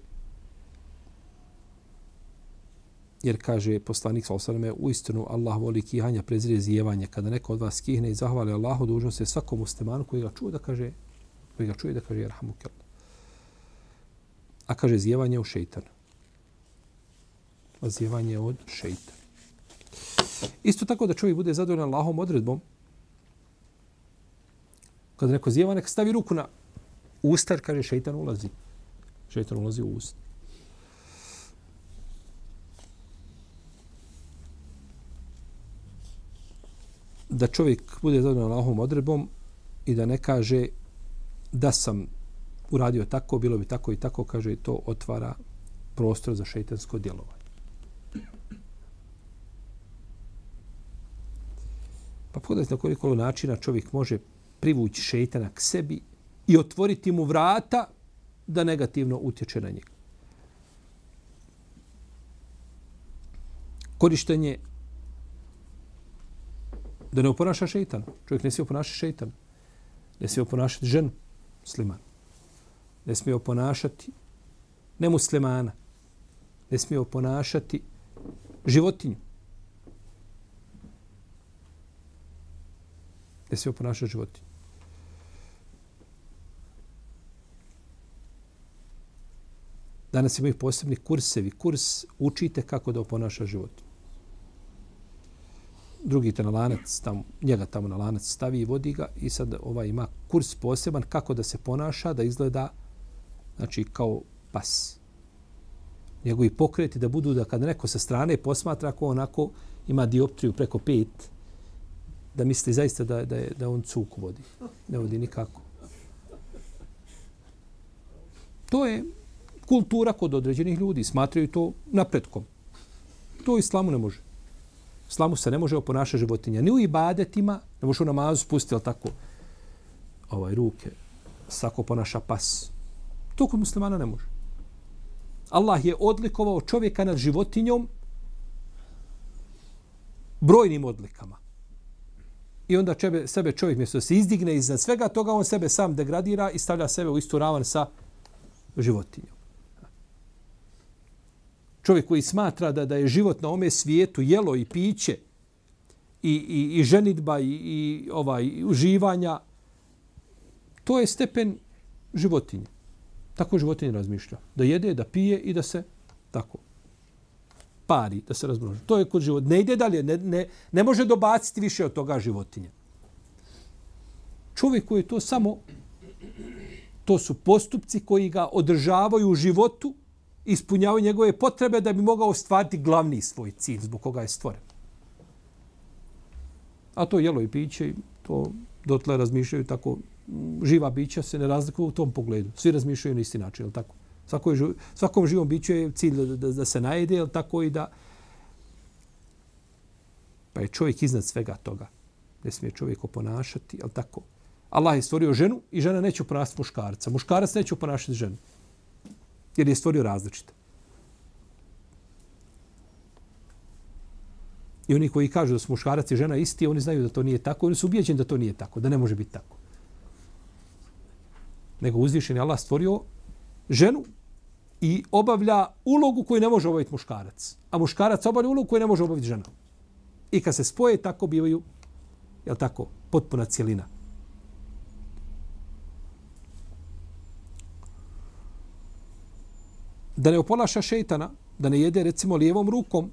[3.22, 7.06] jer kaže poslanik sa osaname, u istinu Allah voli kihanja, prezire zijevanje.
[7.06, 10.52] Kada neko od vas kihne i zahvali Allahu, dužno se svakom muslimanu koji ga čuje
[10.52, 10.92] da kaže,
[11.56, 12.70] koji ga čuje da kaže, rahmukel.
[14.66, 15.86] A kaže zijevanje u šeitanu.
[17.80, 17.86] A
[18.40, 19.15] od šeitana.
[20.62, 22.60] Isto tako da čovjek bude zadovoljan Allahom odredbom.
[25.16, 26.46] Kada neko zjeva, neka stavi ruku na
[27.22, 28.48] usta, kaže šeitan ulazi.
[29.28, 30.18] Šeitan ulazi u usta.
[37.28, 39.28] Da čovjek bude zadovoljan Allahom odredbom
[39.86, 40.66] i da ne kaže
[41.52, 42.06] da sam
[42.70, 45.34] uradio tako, bilo bi tako i tako, kaže to otvara
[45.94, 47.35] prostor za šeitansko djelovanje.
[52.36, 54.18] Pa pogledajte na koliko načina čovjek može
[54.60, 56.00] privući šeitana k sebi
[56.46, 57.88] i otvoriti mu vrata
[58.46, 59.90] da negativno utječe na njega.
[63.98, 64.58] Korištenje
[67.12, 68.04] da ne oponaša šeitan.
[68.28, 69.32] Čovjek ne smije oponašati šeitan.
[70.20, 71.10] Ne smije oponašati ženu
[71.60, 71.98] musliman.
[73.04, 74.12] Ne smije oponašati
[74.98, 75.72] nemuslimana.
[76.70, 77.82] Ne smije oponašati
[78.66, 79.25] životinju.
[83.50, 84.46] Da se ponašati životinje.
[90.12, 91.50] Danas imaju posebni kursevi.
[91.50, 93.70] Kurs učite kako da oponaša život.
[96.04, 99.54] Drugi te na lanac, tam, njega tamo na lanac stavi i vodi ga i sad
[99.62, 102.72] ovaj ima kurs poseban kako da se ponaša, da izgleda
[103.56, 104.98] znači kao pas.
[106.24, 109.50] Njegovi pokreti da budu da kad neko sa strane posmatra ako onako
[109.88, 111.30] ima dioptriju preko pet,
[112.36, 114.42] da misli zaista da, da, je, da on cuk vodi.
[114.88, 115.60] Ne vodi nikako.
[118.70, 119.04] To je
[119.66, 121.04] kultura kod određenih ljudi.
[121.04, 122.44] Smatraju to napretkom.
[123.44, 124.20] To islamu ne može.
[125.08, 126.62] Islamu se ne može oponašati životinja.
[126.62, 129.08] Ni u ibadetima, ne može u namazu spustiti, tako,
[130.30, 130.90] ovaj, ruke,
[131.48, 132.70] sako ponaša pas.
[133.34, 134.24] To kod muslimana ne može.
[135.50, 137.88] Allah je odlikovao čovjeka nad životinjom
[140.40, 141.45] brojnim odlikama.
[142.68, 146.50] I onda čebe, sebe čovjek mjesto se izdigne iznad svega toga, on sebe sam degradira
[146.50, 147.86] i stavlja sebe u istu ravan sa
[148.76, 149.36] životinjom.
[151.82, 155.18] Čovjek koji smatra da da je život na ome svijetu jelo i piće
[156.22, 159.40] i, i, i ženitba i, i ovaj i uživanja,
[160.84, 161.58] to je stepen
[162.14, 162.66] životinje.
[163.34, 164.38] Tako životinje razmišlja.
[164.54, 165.82] Da jede, da pije i da se
[166.30, 166.58] tako
[167.86, 168.80] pari, da se razmnoži.
[168.86, 169.44] To je kod život.
[169.44, 172.70] Ne ide dalje, ne, ne, ne može dobaciti više od toga životinje.
[174.54, 175.56] Čovjek koji je to samo,
[177.04, 179.94] to su postupci koji ga održavaju u životu,
[180.44, 184.60] ispunjavaju njegove potrebe da bi mogao ostvariti glavni svoj cilj zbog koga je stvoren.
[186.94, 188.52] A to jelo i piće, to
[188.84, 189.98] dotle razmišljaju tako,
[190.62, 192.50] živa bića se ne razlikuju u tom pogledu.
[192.56, 193.94] Svi razmišljaju na isti način, je tako?
[194.26, 194.58] Svako je,
[194.94, 197.90] svakom živom biću je cilj da, da, da se najede, ali tako i da...
[200.52, 201.88] Pa je čovjek iznad svega toga.
[202.44, 204.20] Ne smije čovjek oponašati, ali tako?
[204.70, 207.10] Allah je stvorio ženu i žena neće oponašati muškarca.
[207.10, 208.36] Muškarac neće oponašati ženu.
[209.56, 210.52] Jer je stvorio različite.
[214.88, 217.38] I oni koji kažu da su muškarac i žena isti, oni znaju da to nije
[217.38, 217.66] tako.
[217.66, 219.56] Oni su ubijeđeni da to nije tako, da ne može biti tako.
[221.80, 223.00] Nego uzvišen je Allah stvorio
[223.70, 224.04] ženu
[224.86, 227.56] i obavlja ulogu koju ne može obaviti muškarac.
[227.70, 229.42] A muškarac obavlja ulogu koju ne može obaviti žena.
[230.30, 231.62] I kad se spoje, tako bivaju,
[232.46, 233.88] je tako, potpuna cijelina.
[240.16, 243.10] Da ne opolaša šeitana, da ne jede recimo lijevom rukom,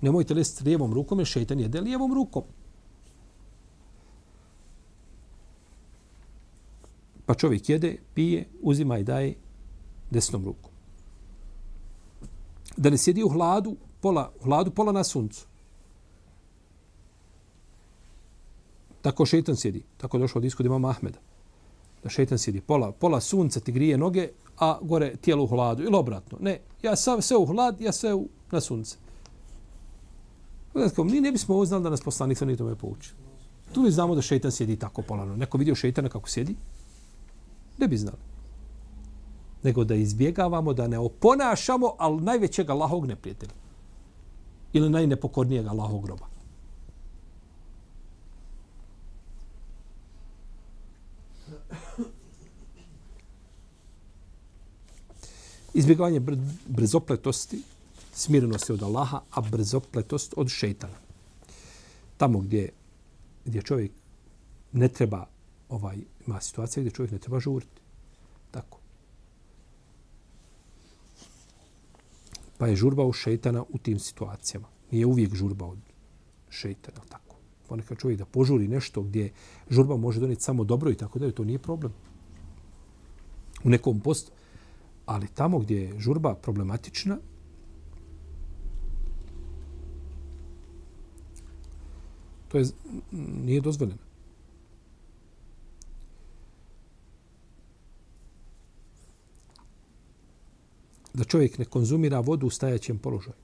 [0.00, 2.42] nemojte lesti lijevom rukom, jer šeitan jede lijevom rukom.
[7.26, 9.34] Pa čovjek jede, pije, uzima i daje
[10.10, 10.71] desnom rukom.
[12.76, 15.46] Da ne sjedi u hladu, pola, u hladu pola na suncu.
[19.02, 19.82] Tako šetan sjedi.
[19.96, 21.18] Tako došlo od iskuda imama Ahmeda.
[22.02, 22.60] Da šetan sjedi.
[22.60, 25.82] Pola, pola sunca ti grije noge, a gore tijelo u hladu.
[25.82, 26.38] Ili obratno.
[26.40, 28.96] Ne, ja sav, sve u hlad, ja sve u, na sunce.
[30.74, 33.10] Znači, mi ne bismo ovo znali da nas poslanik sa tome pouči.
[33.72, 35.36] Tu mi znamo da šetan sjedi tako polano.
[35.36, 36.56] Neko vidio šetana kako sjedi?
[37.78, 38.31] Ne bi znali
[39.62, 43.52] nego da izbjegavamo, da ne oponašamo, ali najvećeg Allahovog neprijatelja.
[44.72, 46.26] Ili najnepokornijeg Allahovog groba.
[55.74, 57.62] Izbjegavanje br brzopletosti,
[58.12, 60.96] smirenosti od Allaha, a brzopletost od šeitana.
[62.16, 62.70] Tamo gdje,
[63.44, 63.92] gdje čovjek
[64.72, 65.26] ne treba,
[65.68, 67.80] ovaj, ima situacija gdje čovjek ne treba žuriti.
[68.50, 68.78] Tako.
[72.62, 74.68] Pa je žurba u šeitana u tim situacijama.
[74.90, 75.78] Nije uvijek žurba od
[76.50, 77.36] šeitana, tako.
[77.68, 79.32] Ponekad čovjek da požuri nešto gdje
[79.70, 81.92] žurba može doneti samo dobro i tako da to nije problem.
[83.64, 84.32] U nekom postu.
[85.06, 87.18] Ali tamo gdje je žurba problematična,
[92.48, 92.64] to je,
[93.44, 94.11] nije dozvoljeno.
[101.14, 103.36] Da čovjek ne konzumira vodu u stajaćem položaju.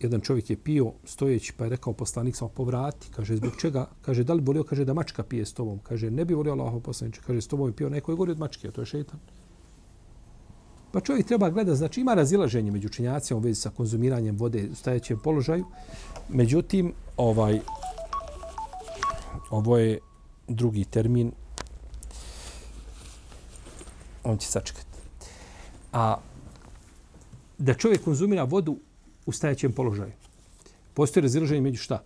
[0.00, 3.08] Jedan čovjek je pio stojeći pa je rekao poslanik samo povrati.
[3.16, 3.88] Kaže, zbog čega?
[4.02, 4.64] Kaže, da li volio?
[4.64, 5.78] Kaže, da mačka pije s tobom.
[5.78, 7.20] Kaže, ne bi volio Allaho poslaniče.
[7.26, 9.20] Kaže, s tobom je pio neko je gori od mačke, a to je šeitan.
[10.92, 14.74] Pa čovjek treba gledati, znači ima razilaženje među činjacima u vezi sa konzumiranjem vode u
[14.74, 15.64] stajaćem položaju.
[16.28, 17.60] Međutim, ovaj,
[19.50, 19.98] ovo je
[20.48, 21.32] drugi termin.
[24.24, 24.89] On će sačekati
[25.92, 26.20] a
[27.58, 28.78] da čovjek konzumira vodu
[29.26, 30.12] u stajaćem položaju.
[30.94, 32.02] Postoje razilaženje među šta?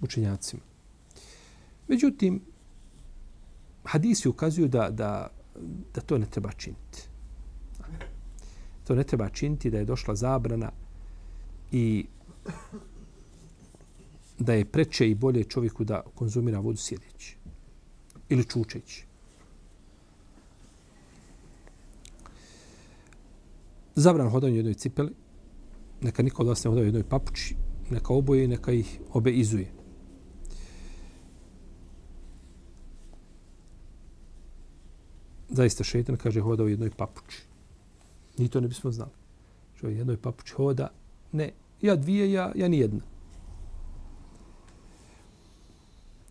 [0.00, 0.62] Učenjacima.
[1.88, 2.40] Međutim,
[3.84, 5.30] hadisi ukazuju da, da,
[5.94, 7.02] da to ne treba činiti.
[8.86, 10.72] To ne treba činiti da je došla zabrana
[11.72, 12.06] i
[14.38, 17.36] da je preče i bolje čovjeku da konzumira vodu sjedeći
[18.28, 19.04] ili čučeći.
[23.96, 25.14] Zabran hodanje u jednoj cipeli.
[26.00, 27.56] Neka niko od vas ne hoda u jednoj papuči.
[27.90, 29.72] Neka oboje i neka ih obe izuje.
[35.48, 37.42] Zaista šetan, kaže hoda u jednoj papuči.
[38.38, 39.10] Ni to ne bismo znali.
[39.74, 40.88] Što u jednoj papuči hoda.
[41.32, 41.50] Ne,
[41.82, 43.00] ja dvije, ja, ja ni jedna.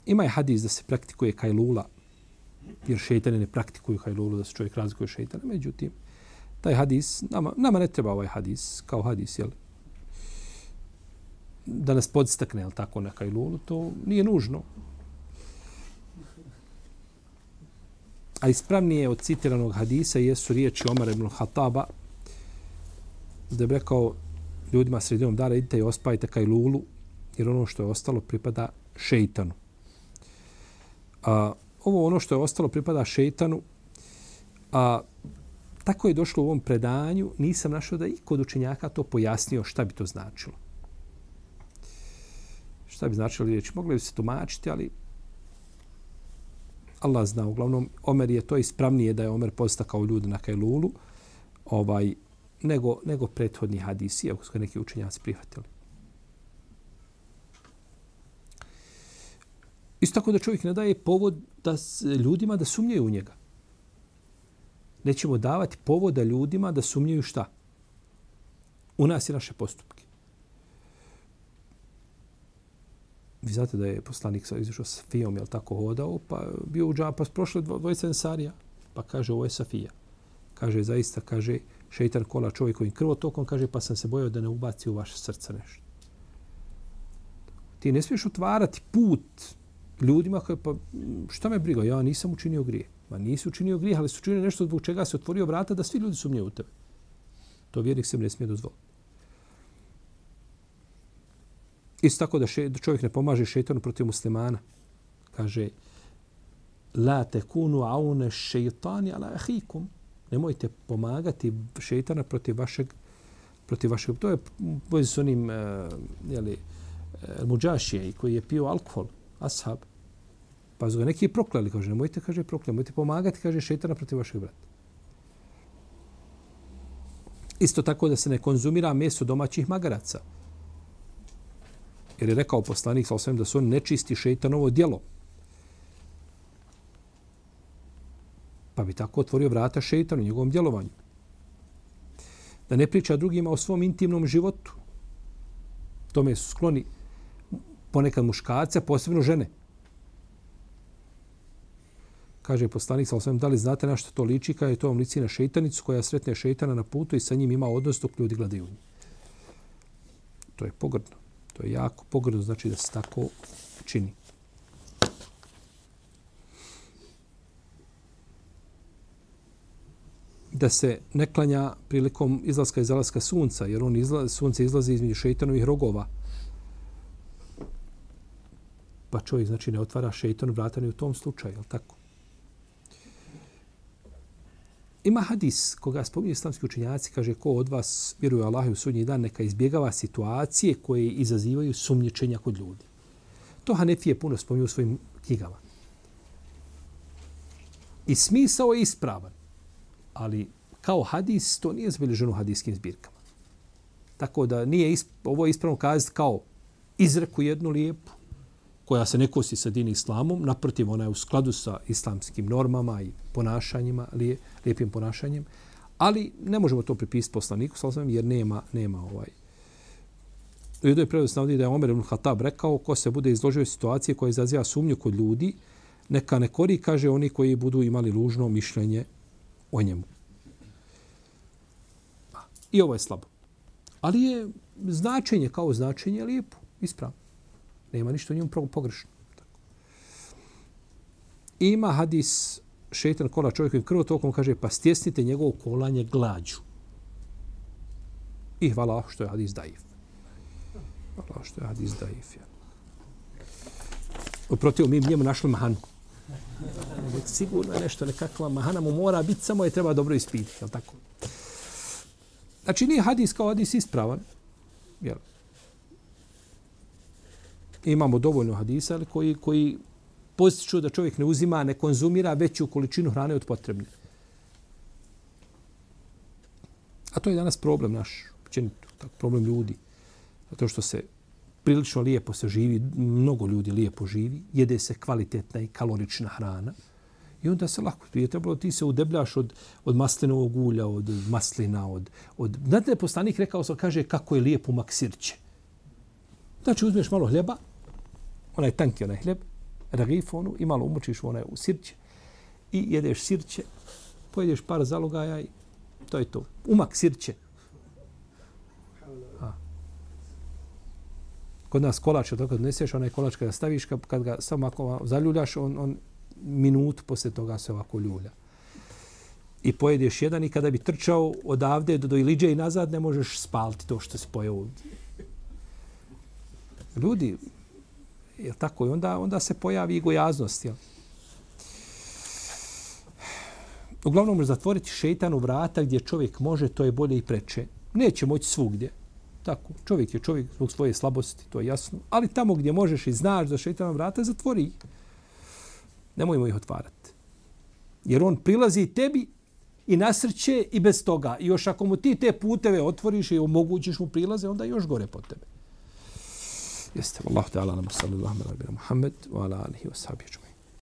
[0.06, 1.88] Ima je hadis da se praktikuje kajlula,
[2.88, 5.44] jer šeitane ne praktikuju kajlulu, da se čovjek razlikuje šeitana.
[5.46, 5.92] Međutim,
[6.66, 9.52] taj hadis, nama, nama ne treba ovaj hadis, kao hadis, jel?
[11.66, 14.64] Da nas podstakne, jel tako, na kajlulu, to nije nužno.
[18.42, 21.86] A ispravnije od citiranog hadisa jesu riječi Omar ibn Hataba,
[23.52, 24.16] da bi rekao
[24.74, 26.82] ljudima sredinom dana, idite i ospajte kajlulu,
[27.38, 29.54] jer ono što je ostalo pripada šeitanu.
[31.24, 31.54] A,
[31.84, 33.62] ovo ono što je ostalo pripada šeitanu,
[34.72, 35.02] a
[35.86, 39.86] tako je došlo u ovom predanju, nisam našao da i kod učenjaka to pojasnio šta
[39.86, 40.56] bi to značilo.
[42.88, 43.72] Šta bi značilo riječi?
[43.76, 44.90] Mogli bi se tumačiti, ali
[47.00, 47.48] Allah zna.
[47.48, 50.92] Uglavnom, Omer je to ispravnije da je Omer postakao ljudi na Kajlulu,
[51.66, 52.16] ovaj,
[52.62, 55.66] nego, nego prethodni hadisi, ako su neki učenjaci prihvatili.
[60.02, 61.76] Isto tako da čovjek ne daje povod da
[62.24, 63.34] ljudima da sumnjaju u njega.
[65.06, 67.50] Nećemo davati povoda ljudima da sumnjaju šta?
[68.98, 70.04] U nas i naše postupke.
[73.42, 76.94] Vi znate da je poslanik sa izašao sa Fijom, jel tako hodao, pa bio u
[76.94, 78.52] džama, pa prošle dvojice ensarija,
[78.94, 79.92] pa kaže ovo je Safija.
[80.54, 84.90] Kaže, zaista, kaže, šeitan kola čovjekovim krvotokom, kaže, pa sam se bojao da ne ubaci
[84.90, 85.84] u vaše srce nešto.
[87.80, 89.22] Ti ne smiješ otvarati put
[90.02, 90.76] ljudima koje, pa
[91.30, 92.95] šta me briga, ja nisam učinio grije.
[93.10, 96.00] Ma nisi učinio grijeh, ali su učinio nešto zbog čega se otvorio vrata da svi
[96.00, 96.70] ljudi sumnjaju u tebe.
[97.72, 98.82] To vjernik se ne smije dozvoliti.
[102.02, 104.60] Isto tako da, še, da čovjek ne pomaže šeitanu protiv muslimana.
[105.36, 105.70] Kaže,
[106.96, 109.90] la tekunu aune šeitani ala ahikum.
[110.32, 112.94] Nemojte pomagati šeitana protiv vašeg
[113.66, 114.18] protiv vašeg.
[114.20, 114.38] To je
[114.90, 115.56] pođe s onim uh,
[116.30, 116.58] jeli,
[117.14, 119.06] uh, muđašije koji je pio alkohol
[119.40, 119.78] ashab.
[120.78, 124.42] Pa su ga neki prokleli, kaže, nemojte, kaže, prokleli, nemojte pomagati, kaže, šetana protiv vašeg
[124.42, 124.58] brata.
[127.60, 130.20] Isto tako da se ne konzumira meso domaćih magaraca.
[132.20, 135.02] Jer je rekao poslanik sa da su on nečisti šeitanovo djelo.
[138.76, 140.90] Pa bi tako otvorio vrata šeitanu, njegovom djelovanju.
[142.70, 144.74] Da ne priča drugima o svom intimnom životu.
[146.12, 146.86] Tome su skloni
[147.92, 149.50] ponekad muškarce, posebno žene.
[152.46, 154.98] Kaže poslanik sa osvijem, da li znate na što to liči, kada je to vam
[154.98, 158.36] lici na šeitanicu koja sretne šeitana na putu i sa njim ima odnos dok ljudi
[158.36, 158.68] gledaju.
[160.56, 161.16] To je pogrdno.
[161.54, 163.30] To je jako pogrdno, znači da se tako
[163.86, 164.14] čini.
[170.52, 175.16] da se ne klanja prilikom izlaska i zalaska sunca, jer on izla, sunce izlazi između
[175.16, 176.08] šeitanovih rogova,
[179.10, 181.96] pa čovjek znači ne otvara šeitan vrata ni u tom slučaju, je tako?
[185.06, 189.22] Ima hadis koga spominju islamski učenjaci, kaže ko od vas vjeruje Allahu u sudnji dan,
[189.22, 192.86] neka izbjegava situacije koje izazivaju sumnječenja kod ljudi.
[193.64, 195.58] To Hanefije puno spominju u svojim knjigama.
[198.08, 199.32] I smisao je ispravan,
[200.14, 200.48] ali
[200.82, 203.18] kao hadis to nije zbilježeno u hadiskim zbirkama.
[204.18, 206.40] Tako da nije isp ovo je ispravno kazati kao
[206.98, 208.12] izreku jednu lijepu,
[208.86, 213.02] koja se ne kosi sa din islamom, naprotiv, ona je u skladu sa islamskim normama
[213.02, 215.46] i ponašanjima, lije, lijepim ponašanjem,
[215.98, 219.28] ali ne možemo to pripisati poslaniku, sallam, jer nema, nema ovaj.
[220.84, 223.66] U jednoj prevodu se navodi da je Omer ibn Khattab rekao ko se bude izložio
[223.66, 225.54] situacije koja izaziva sumnju kod ljudi,
[226.10, 229.04] neka ne kori, kaže oni koji budu imali lužno mišljenje
[229.72, 230.04] o njemu.
[232.72, 233.28] I ovo je slabo.
[234.02, 234.48] Ali je
[234.88, 237.25] značenje kao značenje lijepo, ispravno.
[237.96, 239.10] Nema ništa u njemu pogrešno.
[241.60, 242.60] Ima hadis
[242.92, 246.58] šeitan kola čovjekovim krvotokom, kaže, pa stjesnite njegovo kolanje glađu.
[248.60, 249.82] I hvala što je hadis daif.
[251.16, 252.36] Hvala što je hadis daif.
[252.36, 252.44] Ja.
[254.50, 255.76] Uprotiv, mi njemu našli mahanu.
[257.26, 260.52] Sigurno je nešto, nekakva mahana mu mora biti, samo je treba dobro ispiti.
[260.62, 260.94] Je tako?
[262.64, 264.20] Znači, nije hadis kao hadis ispravan.
[265.02, 265.18] Jel?
[267.92, 269.78] Imamo dovoljno hadisa koji, koji
[270.36, 273.86] postiču da čovjek ne uzima, ne konzumira veću količinu hrane od potrebne.
[277.14, 279.76] A to je danas problem naš, općenito, tak, problem ljudi.
[280.50, 281.04] Zato što se
[281.64, 286.74] prilično lijepo se živi, mnogo ljudi lijepo živi, jede se kvalitetna i kalorična hrana.
[287.44, 289.54] I onda se lako, je trebalo ti se udebljaš od,
[289.86, 292.10] od maslinovog ulja, od maslina, od...
[292.38, 295.36] od znate poslanik rekao sam, kaže kako je lijepo maksirće.
[296.64, 297.58] Znači uzmeš malo hljeba,
[298.58, 299.38] onaj tanki onaj hljeb,
[299.92, 301.96] ragifonu i malo umočiš u onaj u sirće
[302.72, 303.64] i jedeš sirće,
[304.32, 305.48] pojedeš par zalogaja i
[306.10, 306.44] to je to.
[306.68, 307.34] Umak sirće.
[309.42, 309.52] A.
[311.70, 315.58] Kod nas kolač, to kad neseš onaj kolač kada staviš, kad ga samo ako zaljuljaš,
[315.58, 315.98] on, on
[316.44, 318.32] minut posle toga se ovako ljulja.
[319.64, 323.40] I pojedeš jedan i kada bi trčao odavde do, do Iliđe i nazad, ne možeš
[323.40, 324.68] spaliti to što se pojeo.
[326.96, 327.38] Ljudi,
[328.38, 328.86] je tako?
[328.86, 330.66] I onda, onda se pojavi i gojaznost.
[330.66, 330.76] Jel?
[334.06, 337.66] Uglavnom, može zatvoriti šeitanu vrata gdje čovjek može, to je bolje i preče.
[337.94, 338.92] Neće moći svugdje.
[339.44, 342.00] Tako, čovjek je čovjek zbog svoje slabosti, to je jasno.
[342.10, 344.74] Ali tamo gdje možeš i znaš da šeitana vrata, zatvori ih.
[346.16, 347.12] Nemojmo ih otvarati.
[348.06, 349.28] Jer on prilazi tebi
[349.88, 351.38] i nasrće i bez toga.
[351.40, 355.08] I još ako mu ti te puteve otvoriš i omogućiš mu prilaze, onda još gore
[355.08, 355.55] po tebe.
[356.96, 357.20] Jeste.
[357.30, 360.45] Allahu ta'ala nam sallallahu alaihi wa sallam Muhammed wa ala alihi wa sahbihi